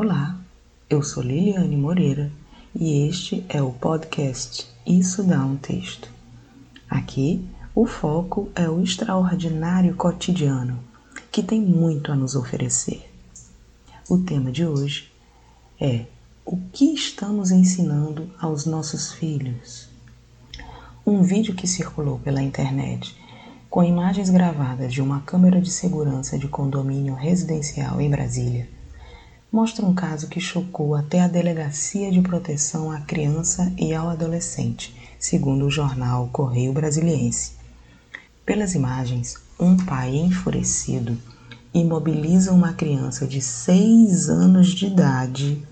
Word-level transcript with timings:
Olá, 0.00 0.38
eu 0.88 1.02
sou 1.02 1.24
Liliane 1.24 1.76
Moreira 1.76 2.30
e 2.72 3.08
este 3.08 3.44
é 3.48 3.60
o 3.60 3.72
podcast 3.72 4.70
Isso 4.86 5.24
Dá 5.24 5.44
um 5.44 5.56
Texto. 5.56 6.08
Aqui, 6.88 7.44
o 7.74 7.84
foco 7.84 8.48
é 8.54 8.70
o 8.70 8.80
extraordinário 8.80 9.96
cotidiano, 9.96 10.78
que 11.32 11.42
tem 11.42 11.60
muito 11.60 12.12
a 12.12 12.14
nos 12.14 12.36
oferecer. 12.36 13.10
O 14.08 14.18
tema 14.18 14.52
de 14.52 14.64
hoje 14.64 15.10
é 15.80 16.06
o 16.46 16.56
que 16.72 16.94
estamos 16.94 17.50
ensinando 17.50 18.30
aos 18.38 18.66
nossos 18.66 19.12
filhos. 19.12 19.88
Um 21.04 21.24
vídeo 21.24 21.56
que 21.56 21.66
circulou 21.66 22.20
pela 22.20 22.40
internet 22.40 23.16
com 23.68 23.82
imagens 23.82 24.30
gravadas 24.30 24.92
de 24.92 25.02
uma 25.02 25.22
câmera 25.22 25.60
de 25.60 25.72
segurança 25.72 26.38
de 26.38 26.46
condomínio 26.46 27.16
residencial 27.16 28.00
em 28.00 28.08
Brasília 28.08 28.77
mostra 29.50 29.84
um 29.84 29.94
caso 29.94 30.28
que 30.28 30.40
chocou 30.40 30.94
até 30.94 31.20
a 31.20 31.28
Delegacia 31.28 32.12
de 32.12 32.20
Proteção 32.20 32.90
à 32.90 33.00
Criança 33.00 33.72
e 33.78 33.94
ao 33.94 34.08
Adolescente, 34.08 34.94
segundo 35.18 35.64
o 35.64 35.70
jornal 35.70 36.28
Correio 36.30 36.72
Brasiliense. 36.72 37.52
Pelas 38.44 38.74
imagens, 38.74 39.36
um 39.58 39.76
pai 39.76 40.16
enfurecido 40.16 41.16
imobiliza 41.72 42.52
uma 42.52 42.74
criança 42.74 43.26
de 43.26 43.40
6 43.40 44.28
anos 44.28 44.68
de 44.68 44.86
idade 44.86 45.62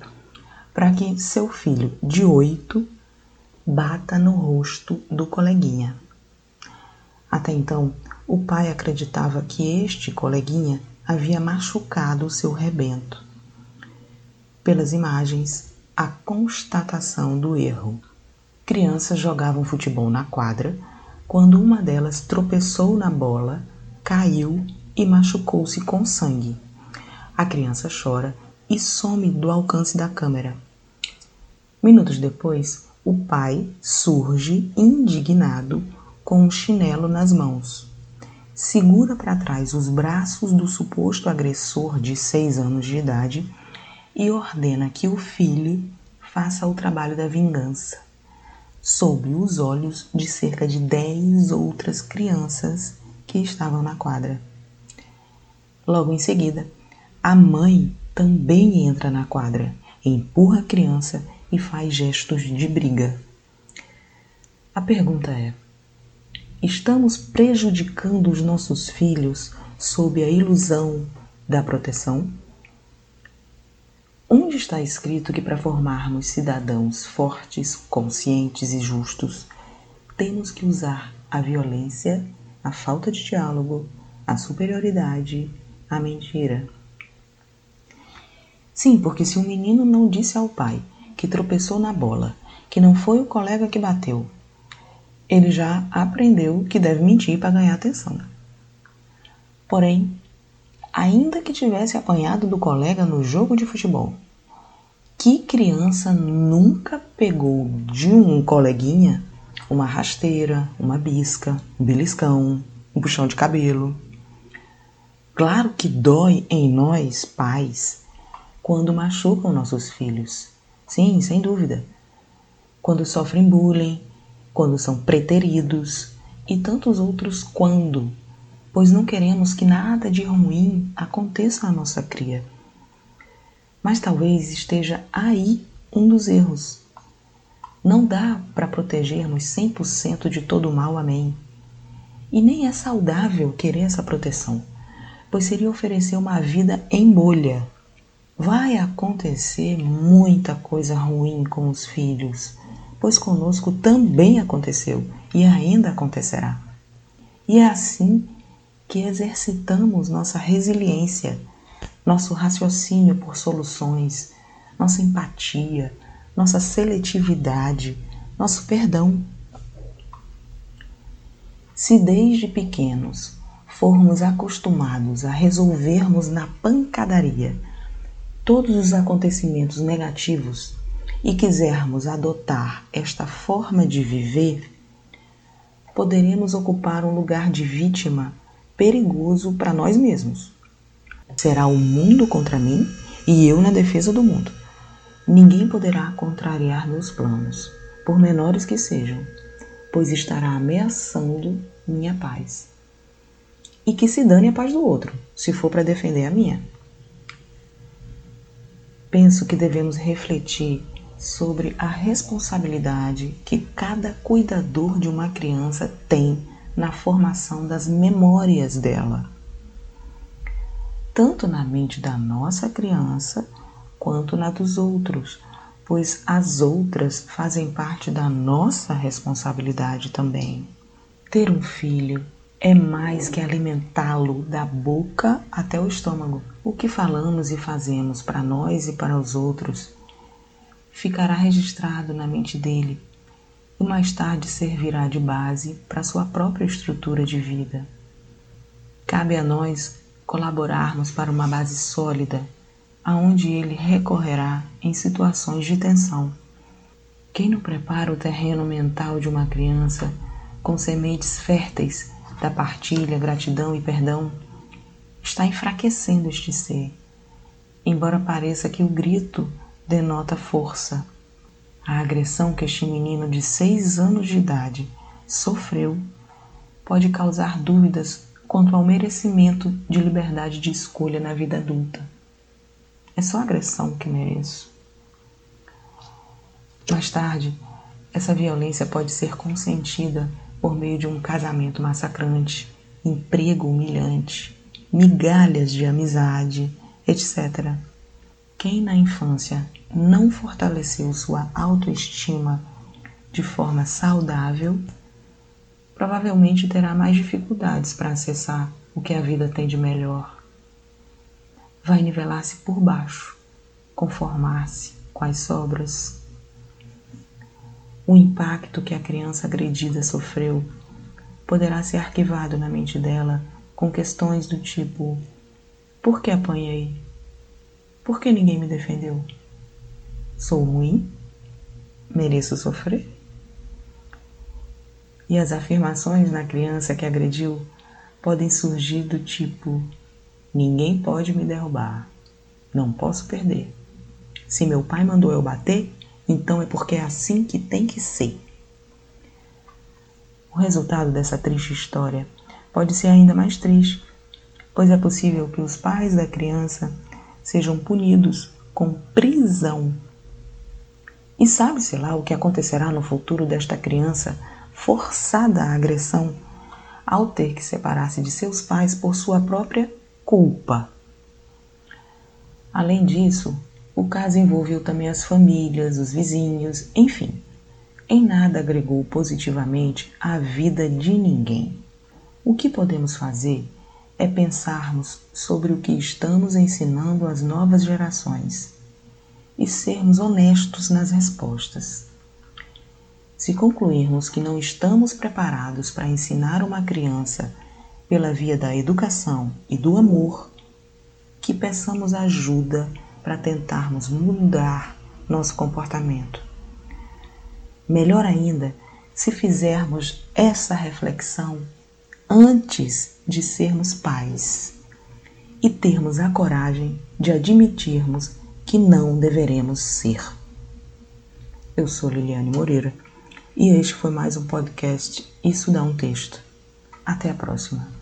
para 0.72 0.90
que 0.92 1.18
seu 1.18 1.48
filho 1.48 1.92
de 2.02 2.24
8 2.24 2.86
bata 3.66 4.18
no 4.18 4.32
rosto 4.32 5.02
do 5.10 5.26
coleguinha. 5.26 5.96
Até 7.30 7.52
então, 7.52 7.92
o 8.26 8.38
pai 8.38 8.70
acreditava 8.70 9.42
que 9.42 9.84
este 9.84 10.12
coleguinha 10.12 10.80
havia 11.06 11.40
machucado 11.40 12.24
o 12.24 12.30
seu 12.30 12.52
rebento 12.52 13.26
pelas 14.66 14.92
imagens, 14.92 15.74
a 15.96 16.08
constatação 16.08 17.38
do 17.38 17.56
erro. 17.56 18.00
Crianças 18.66 19.16
jogavam 19.16 19.62
futebol 19.62 20.10
na 20.10 20.24
quadra 20.24 20.76
quando 21.28 21.62
uma 21.62 21.80
delas 21.80 22.22
tropeçou 22.22 22.96
na 22.96 23.08
bola, 23.08 23.62
caiu 24.02 24.66
e 24.96 25.06
machucou-se 25.06 25.80
com 25.82 26.04
sangue. 26.04 26.56
A 27.38 27.46
criança 27.46 27.88
chora 27.88 28.36
e 28.68 28.76
some 28.76 29.30
do 29.30 29.52
alcance 29.52 29.96
da 29.96 30.08
câmera. 30.08 30.56
Minutos 31.80 32.18
depois, 32.18 32.88
o 33.04 33.14
pai 33.14 33.68
surge 33.80 34.72
indignado 34.76 35.80
com 36.24 36.42
um 36.42 36.50
chinelo 36.50 37.06
nas 37.06 37.30
mãos. 37.30 37.86
Segura 38.52 39.14
para 39.14 39.36
trás 39.36 39.74
os 39.74 39.88
braços 39.88 40.52
do 40.52 40.66
suposto 40.66 41.28
agressor 41.28 42.00
de 42.00 42.16
seis 42.16 42.58
anos 42.58 42.84
de 42.84 42.96
idade 42.96 43.48
e 44.18 44.30
ordena 44.30 44.88
que 44.88 45.06
o 45.06 45.18
filho 45.18 45.84
faça 46.18 46.66
o 46.66 46.72
trabalho 46.72 47.14
da 47.14 47.28
vingança, 47.28 47.98
sob 48.80 49.28
os 49.34 49.58
olhos 49.58 50.08
de 50.14 50.26
cerca 50.26 50.66
de 50.66 50.80
dez 50.80 51.52
outras 51.52 52.00
crianças 52.00 52.94
que 53.26 53.38
estavam 53.38 53.82
na 53.82 53.94
quadra. 53.94 54.40
Logo 55.86 56.14
em 56.14 56.18
seguida, 56.18 56.66
a 57.22 57.34
mãe 57.34 57.94
também 58.14 58.86
entra 58.86 59.10
na 59.10 59.26
quadra, 59.26 59.74
empurra 60.02 60.60
a 60.60 60.64
criança 60.64 61.22
e 61.52 61.58
faz 61.58 61.92
gestos 61.92 62.42
de 62.42 62.66
briga. 62.66 63.20
A 64.74 64.80
pergunta 64.80 65.30
é: 65.30 65.52
estamos 66.62 67.18
prejudicando 67.18 68.30
os 68.30 68.40
nossos 68.40 68.88
filhos 68.88 69.52
sob 69.78 70.24
a 70.24 70.30
ilusão 70.30 71.04
da 71.46 71.62
proteção? 71.62 72.30
Onde 74.28 74.56
está 74.56 74.82
escrito 74.82 75.32
que 75.32 75.40
para 75.40 75.56
formarmos 75.56 76.26
cidadãos 76.26 77.06
fortes, 77.06 77.76
conscientes 77.76 78.72
e 78.72 78.80
justos, 78.80 79.46
temos 80.16 80.50
que 80.50 80.66
usar 80.66 81.14
a 81.30 81.40
violência, 81.40 82.24
a 82.62 82.72
falta 82.72 83.12
de 83.12 83.22
diálogo, 83.22 83.86
a 84.26 84.36
superioridade, 84.36 85.48
a 85.88 86.00
mentira? 86.00 86.68
Sim, 88.74 88.98
porque 88.98 89.24
se 89.24 89.38
um 89.38 89.46
menino 89.46 89.84
não 89.84 90.08
disse 90.08 90.36
ao 90.36 90.48
pai 90.48 90.82
que 91.16 91.28
tropeçou 91.28 91.78
na 91.78 91.92
bola, 91.92 92.34
que 92.68 92.80
não 92.80 92.96
foi 92.96 93.20
o 93.20 93.26
colega 93.26 93.68
que 93.68 93.78
bateu, 93.78 94.26
ele 95.28 95.52
já 95.52 95.86
aprendeu 95.88 96.66
que 96.68 96.80
deve 96.80 97.00
mentir 97.00 97.38
para 97.38 97.52
ganhar 97.52 97.74
atenção. 97.74 98.20
Porém, 99.68 100.20
ainda 100.96 101.42
que 101.42 101.52
tivesse 101.52 101.98
apanhado 101.98 102.46
do 102.46 102.56
colega 102.56 103.04
no 103.04 103.22
jogo 103.22 103.54
de 103.54 103.66
futebol. 103.66 104.14
Que 105.18 105.40
criança 105.40 106.10
nunca 106.10 106.98
pegou 107.18 107.68
de 107.92 108.08
um 108.08 108.42
coleguinha 108.42 109.22
uma 109.68 109.84
rasteira, 109.84 110.66
uma 110.80 110.96
bisca, 110.96 111.60
um 111.78 111.84
beliscão, 111.84 112.64
um 112.94 113.00
puxão 113.00 113.26
de 113.26 113.36
cabelo? 113.36 113.94
Claro 115.34 115.74
que 115.76 115.86
dói 115.86 116.46
em 116.48 116.72
nós, 116.72 117.26
pais, 117.26 118.02
quando 118.62 118.94
machucam 118.94 119.52
nossos 119.52 119.90
filhos. 119.90 120.48
Sim, 120.86 121.20
sem 121.20 121.42
dúvida. 121.42 121.84
Quando 122.80 123.04
sofrem 123.04 123.46
bullying, 123.46 124.00
quando 124.54 124.78
são 124.78 124.96
preteridos 125.02 126.12
e 126.48 126.56
tantos 126.56 126.98
outros 126.98 127.42
quando 127.42 128.10
pois 128.76 128.92
não 128.92 129.06
queremos 129.06 129.54
que 129.54 129.64
nada 129.64 130.10
de 130.10 130.22
ruim 130.22 130.92
aconteça 130.94 131.66
à 131.66 131.72
nossa 131.72 132.02
cria. 132.02 132.44
Mas 133.82 133.98
talvez 134.00 134.52
esteja 134.52 135.02
aí 135.10 135.64
um 135.90 136.06
dos 136.06 136.28
erros. 136.28 136.82
Não 137.82 138.04
dá 138.04 138.38
para 138.54 138.68
protegermos 138.68 139.44
100% 139.44 140.28
de 140.28 140.42
todo 140.42 140.68
o 140.68 140.76
mal, 140.76 140.98
amém. 140.98 141.34
E 142.30 142.42
nem 142.42 142.66
é 142.66 142.72
saudável 142.72 143.50
querer 143.54 143.80
essa 143.80 144.02
proteção, 144.02 144.62
pois 145.30 145.44
seria 145.44 145.70
oferecer 145.70 146.16
uma 146.16 146.38
vida 146.38 146.84
em 146.90 147.10
bolha. 147.10 147.66
Vai 148.36 148.76
acontecer 148.76 149.78
muita 149.78 150.54
coisa 150.54 150.94
ruim 150.94 151.44
com 151.44 151.70
os 151.70 151.86
filhos, 151.86 152.58
pois 153.00 153.16
conosco 153.16 153.72
também 153.72 154.38
aconteceu 154.38 155.02
e 155.34 155.44
ainda 155.44 155.88
acontecerá. 155.88 156.60
E 157.48 157.58
é 157.58 157.66
assim 157.66 158.35
que 158.96 159.02
exercitamos 159.02 160.08
nossa 160.08 160.38
resiliência, 160.38 161.38
nosso 162.02 162.32
raciocínio 162.32 163.14
por 163.14 163.36
soluções, 163.36 164.32
nossa 164.78 165.02
empatia, 165.02 165.92
nossa 166.34 166.58
seletividade, 166.58 167.98
nosso 168.38 168.64
perdão. 168.64 169.22
Se 171.74 171.98
desde 171.98 172.48
pequenos 172.48 173.36
formos 173.66 174.22
acostumados 174.22 175.26
a 175.26 175.30
resolvermos 175.30 176.28
na 176.28 176.46
pancadaria 176.62 177.54
todos 178.46 178.74
os 178.76 178.94
acontecimentos 178.94 179.78
negativos 179.78 180.74
e 181.22 181.34
quisermos 181.34 182.06
adotar 182.06 182.82
esta 182.90 183.26
forma 183.26 183.86
de 183.86 184.02
viver, 184.02 184.72
poderemos 185.94 186.54
ocupar 186.54 187.04
um 187.04 187.14
lugar 187.14 187.50
de 187.50 187.62
vítima 187.62 188.32
perigoso 188.76 189.54
para 189.54 189.72
nós 189.72 189.96
mesmos. 189.96 190.52
Será 191.36 191.66
o 191.66 191.76
mundo 191.76 192.26
contra 192.26 192.58
mim 192.58 192.86
e 193.26 193.46
eu 193.46 193.60
na 193.60 193.70
defesa 193.70 194.12
do 194.12 194.22
mundo. 194.22 194.52
Ninguém 195.26 195.68
poderá 195.68 196.12
contrariar 196.12 196.88
meus 196.88 197.10
planos, 197.10 197.70
por 198.04 198.18
menores 198.18 198.64
que 198.64 198.78
sejam, 198.78 199.26
pois 199.92 200.12
estará 200.12 200.50
ameaçando 200.50 201.60
minha 201.86 202.14
paz. 202.14 202.68
E 203.84 203.92
que 203.92 204.08
se 204.08 204.24
dane 204.24 204.48
a 204.48 204.52
paz 204.52 204.72
do 204.72 204.84
outro, 204.84 205.12
se 205.34 205.52
for 205.52 205.70
para 205.70 205.82
defender 205.82 206.26
a 206.26 206.30
minha. 206.30 206.62
Penso 209.10 209.46
que 209.46 209.56
devemos 209.56 209.96
refletir 209.96 210.84
sobre 211.18 211.74
a 211.78 211.86
responsabilidade 211.86 213.34
que 213.44 213.58
cada 213.74 214.12
cuidador 214.22 214.98
de 214.98 215.08
uma 215.08 215.30
criança 215.30 215.92
tem 216.08 216.46
na 216.76 216.92
formação 216.92 217.66
das 217.66 217.88
memórias 217.88 218.76
dela, 218.76 219.30
tanto 221.14 221.48
na 221.48 221.64
mente 221.64 222.00
da 222.00 222.18
nossa 222.18 222.68
criança 222.68 223.48
quanto 223.98 224.36
na 224.36 224.50
dos 224.50 224.76
outros, 224.76 225.40
pois 225.86 226.22
as 226.26 226.60
outras 226.60 227.24
fazem 227.26 227.72
parte 227.72 228.10
da 228.10 228.28
nossa 228.28 228.92
responsabilidade 228.92 230.10
também. 230.10 230.68
Ter 231.30 231.50
um 231.50 231.62
filho 231.62 232.24
é 232.60 232.74
mais 232.74 233.28
que 233.28 233.40
alimentá-lo 233.40 234.42
da 234.42 234.64
boca 234.64 235.40
até 235.50 235.80
o 235.80 235.88
estômago. 235.88 236.42
O 236.62 236.72
que 236.72 236.88
falamos 236.88 237.50
e 237.50 237.56
fazemos 237.56 238.20
para 238.20 238.42
nós 238.42 238.86
e 238.86 238.92
para 238.92 239.18
os 239.18 239.34
outros 239.34 239.92
ficará 240.92 241.34
registrado 241.34 242.12
na 242.12 242.26
mente 242.26 242.58
dele 242.58 243.00
e 243.78 243.84
mais 243.84 244.12
tarde 244.12 244.48
servirá 244.48 245.08
de 245.08 245.18
base 245.18 245.74
para 245.88 246.02
sua 246.02 246.24
própria 246.24 246.64
estrutura 246.64 247.24
de 247.24 247.38
vida. 247.38 247.86
Cabe 249.06 249.36
a 249.36 249.44
nós 249.44 250.00
colaborarmos 250.26 251.10
para 251.10 251.30
uma 251.30 251.46
base 251.46 251.76
sólida, 251.76 252.42
aonde 253.04 253.52
ele 253.52 253.74
recorrerá 253.74 254.64
em 254.82 254.92
situações 254.92 255.64
de 255.64 255.76
tensão. 255.76 256.32
Quem 257.32 257.48
não 257.50 257.60
prepara 257.60 258.12
o 258.12 258.16
terreno 258.16 258.64
mental 258.64 259.20
de 259.20 259.28
uma 259.28 259.46
criança 259.46 260.12
com 260.62 260.76
sementes 260.76 261.38
férteis 261.38 262.10
da 262.40 262.50
partilha, 262.50 263.18
gratidão 263.18 263.76
e 263.76 263.80
perdão, 263.80 264.32
está 265.22 265.46
enfraquecendo 265.46 266.28
este 266.28 266.52
ser, 266.52 266.92
embora 267.84 268.18
pareça 268.18 268.68
que 268.68 268.82
o 268.82 268.88
grito 268.88 269.50
denota 269.86 270.34
força. 270.34 271.06
A 271.86 272.00
agressão 272.00 272.52
que 272.52 272.64
este 272.64 272.84
menino 272.84 273.30
de 273.30 273.40
seis 273.40 274.00
anos 274.00 274.26
de 274.26 274.38
idade 274.38 274.90
sofreu 275.24 275.96
pode 276.84 277.10
causar 277.10 277.60
dúvidas 277.60 278.26
quanto 278.48 278.74
ao 278.74 278.84
merecimento 278.84 279.70
de 279.88 280.00
liberdade 280.00 280.58
de 280.58 280.70
escolha 280.70 281.20
na 281.20 281.32
vida 281.32 281.58
adulta. 281.58 282.04
É 283.16 283.22
só 283.22 283.38
agressão 283.38 283.96
que 283.96 284.08
mereço. 284.08 284.68
Mais 286.90 287.08
tarde, 287.08 287.56
essa 288.12 288.34
violência 288.34 288.84
pode 288.84 289.12
ser 289.12 289.36
consentida 289.36 290.28
por 290.60 290.74
meio 290.74 290.98
de 290.98 291.06
um 291.06 291.20
casamento 291.20 291.80
massacrante, 291.80 292.68
emprego 293.04 293.68
humilhante, 293.68 294.56
migalhas 294.92 295.70
de 295.70 295.84
amizade, 295.84 296.68
etc. 297.06 297.76
Quem 298.58 298.80
na 298.80 298.94
infância 298.94 299.64
não 299.94 300.30
fortaleceu 300.30 301.12
sua 301.12 301.50
autoestima 301.54 302.62
de 303.30 303.42
forma 303.42 303.84
saudável, 303.84 304.78
provavelmente 305.94 306.68
terá 306.68 306.94
mais 306.94 307.16
dificuldades 307.16 307.92
para 307.92 308.10
acessar 308.10 308.72
o 308.94 309.00
que 309.00 309.14
a 309.14 309.20
vida 309.20 309.48
tem 309.48 309.66
de 309.66 309.76
melhor. 309.76 310.42
Vai 311.84 312.02
nivelar-se 312.02 312.56
por 312.56 312.80
baixo, 312.80 313.36
conformar-se 313.94 314.94
com 315.12 315.24
as 315.24 315.38
sobras 315.40 316.26
o 318.06 318.16
impacto 318.16 318.80
que 318.82 318.94
a 318.94 319.00
criança 319.00 319.48
agredida 319.48 320.00
sofreu 320.02 320.64
poderá 321.46 321.82
ser 321.82 321.96
arquivado 321.96 322.56
na 322.56 322.68
mente 322.68 322.98
dela 322.98 323.42
com 323.74 323.90
questões 323.90 324.46
do 324.46 324.58
tipo: 324.58 325.18
por 326.00 326.22
que 326.22 326.30
apanhei? 326.30 326.94
Por 328.06 328.20
que 328.20 328.30
ninguém 328.30 328.56
me 328.56 328.68
defendeu? 328.68 329.20
Sou 330.38 330.62
ruim? 330.62 331.10
Mereço 332.08 332.56
sofrer? 332.56 333.04
E 335.28 335.36
as 335.36 335.50
afirmações 335.50 336.30
na 336.30 336.44
criança 336.44 336.94
que 336.94 337.04
agrediu 337.04 337.60
podem 338.22 338.48
surgir 338.48 339.02
do 339.02 339.18
tipo: 339.18 339.82
ninguém 340.54 341.02
pode 341.02 341.36
me 341.36 341.44
derrubar, 341.44 342.08
não 342.72 342.92
posso 342.92 343.26
perder. 343.26 343.74
Se 344.46 344.64
meu 344.64 344.84
pai 344.84 345.02
mandou 345.02 345.32
eu 345.32 345.42
bater, 345.42 345.92
então 346.28 346.62
é 346.62 346.66
porque 346.66 346.94
é 346.94 347.02
assim 347.02 347.42
que 347.42 347.58
tem 347.58 347.88
que 347.88 348.00
ser. 348.00 348.38
O 350.54 350.58
resultado 350.60 351.10
dessa 351.10 351.36
triste 351.36 351.72
história 351.72 352.24
pode 352.72 352.94
ser 352.94 353.08
ainda 353.08 353.34
mais 353.34 353.56
triste, 353.56 354.04
pois 354.72 354.90
é 354.90 354.96
possível 354.96 355.48
que 355.48 355.60
os 355.60 355.76
pais 355.76 356.14
da 356.14 356.28
criança 356.28 356.94
sejam 357.46 357.78
punidos 357.78 358.50
com 358.74 358.94
prisão. 359.14 359.94
E 361.38 361.46
sabe-se 361.46 361.96
lá 361.96 362.16
o 362.16 362.24
que 362.24 362.34
acontecerá 362.34 362.90
no 362.90 363.00
futuro 363.00 363.46
desta 363.46 363.76
criança 363.76 364.36
forçada 364.72 365.62
à 365.62 365.72
agressão 365.72 366.34
ao 367.06 367.28
ter 367.28 367.54
que 367.54 367.62
separar-se 367.62 368.20
de 368.20 368.32
seus 368.32 368.60
pais 368.60 368.96
por 368.96 369.14
sua 369.14 369.40
própria 369.40 369.88
culpa. 370.24 370.88
Além 372.74 373.06
disso, 373.06 373.56
o 373.94 374.08
caso 374.08 374.38
envolveu 374.38 374.82
também 374.82 375.08
as 375.08 375.22
famílias, 375.22 375.98
os 375.98 376.12
vizinhos, 376.12 376.88
enfim, 376.96 377.40
em 378.08 378.26
nada 378.26 378.58
agregou 378.58 379.04
positivamente 379.04 380.12
à 380.18 380.36
vida 380.36 380.88
de 380.88 381.16
ninguém. 381.16 381.78
O 382.44 382.56
que 382.56 382.68
podemos 382.68 383.14
fazer 383.14 383.64
é 384.18 384.26
pensarmos 384.26 385.20
sobre 385.32 385.72
o 385.72 385.78
que 385.78 385.92
estamos 385.92 386.54
ensinando 386.54 387.26
às 387.26 387.42
novas 387.42 387.84
gerações 387.84 388.74
e 389.58 389.66
sermos 389.66 390.18
honestos 390.18 390.90
nas 390.90 391.10
respostas. 391.10 392.06
Se 393.36 393.54
concluirmos 393.54 394.30
que 394.30 394.40
não 394.40 394.58
estamos 394.58 395.12
preparados 395.12 395.90
para 395.90 396.08
ensinar 396.08 396.62
uma 396.62 396.82
criança 396.82 397.52
pela 398.08 398.32
via 398.32 398.56
da 398.56 398.74
educação 398.74 399.52
e 399.68 399.76
do 399.76 399.96
amor, 399.96 400.50
que 401.40 401.52
peçamos 401.52 402.14
ajuda 402.14 402.90
para 403.22 403.36
tentarmos 403.36 404.08
mudar 404.08 404.96
nosso 405.28 405.54
comportamento. 405.54 406.42
Melhor 407.88 408.24
ainda, 408.24 408.74
se 409.14 409.30
fizermos 409.30 410.24
essa 410.34 410.74
reflexão 410.74 411.60
antes 412.28 413.16
de 413.26 413.42
sermos 413.42 413.94
pais 413.94 414.74
e 415.62 415.70
termos 415.70 416.18
a 416.18 416.30
coragem 416.30 417.00
de 417.18 417.30
admitirmos 417.32 418.32
que 418.64 418.78
não 418.78 419.18
deveremos 419.18 419.80
ser. 419.80 420.20
Eu 421.76 421.86
sou 421.86 422.10
Liliane 422.10 422.50
Moreira 422.50 422.92
e 423.56 423.68
este 423.70 423.94
foi 423.94 424.10
mais 424.10 424.36
um 424.36 424.46
podcast 424.46 425.26
Isso 425.42 425.70
dá 425.70 425.82
um 425.82 425.96
texto. 425.96 426.42
Até 427.04 427.30
a 427.30 427.34
próxima. 427.34 427.95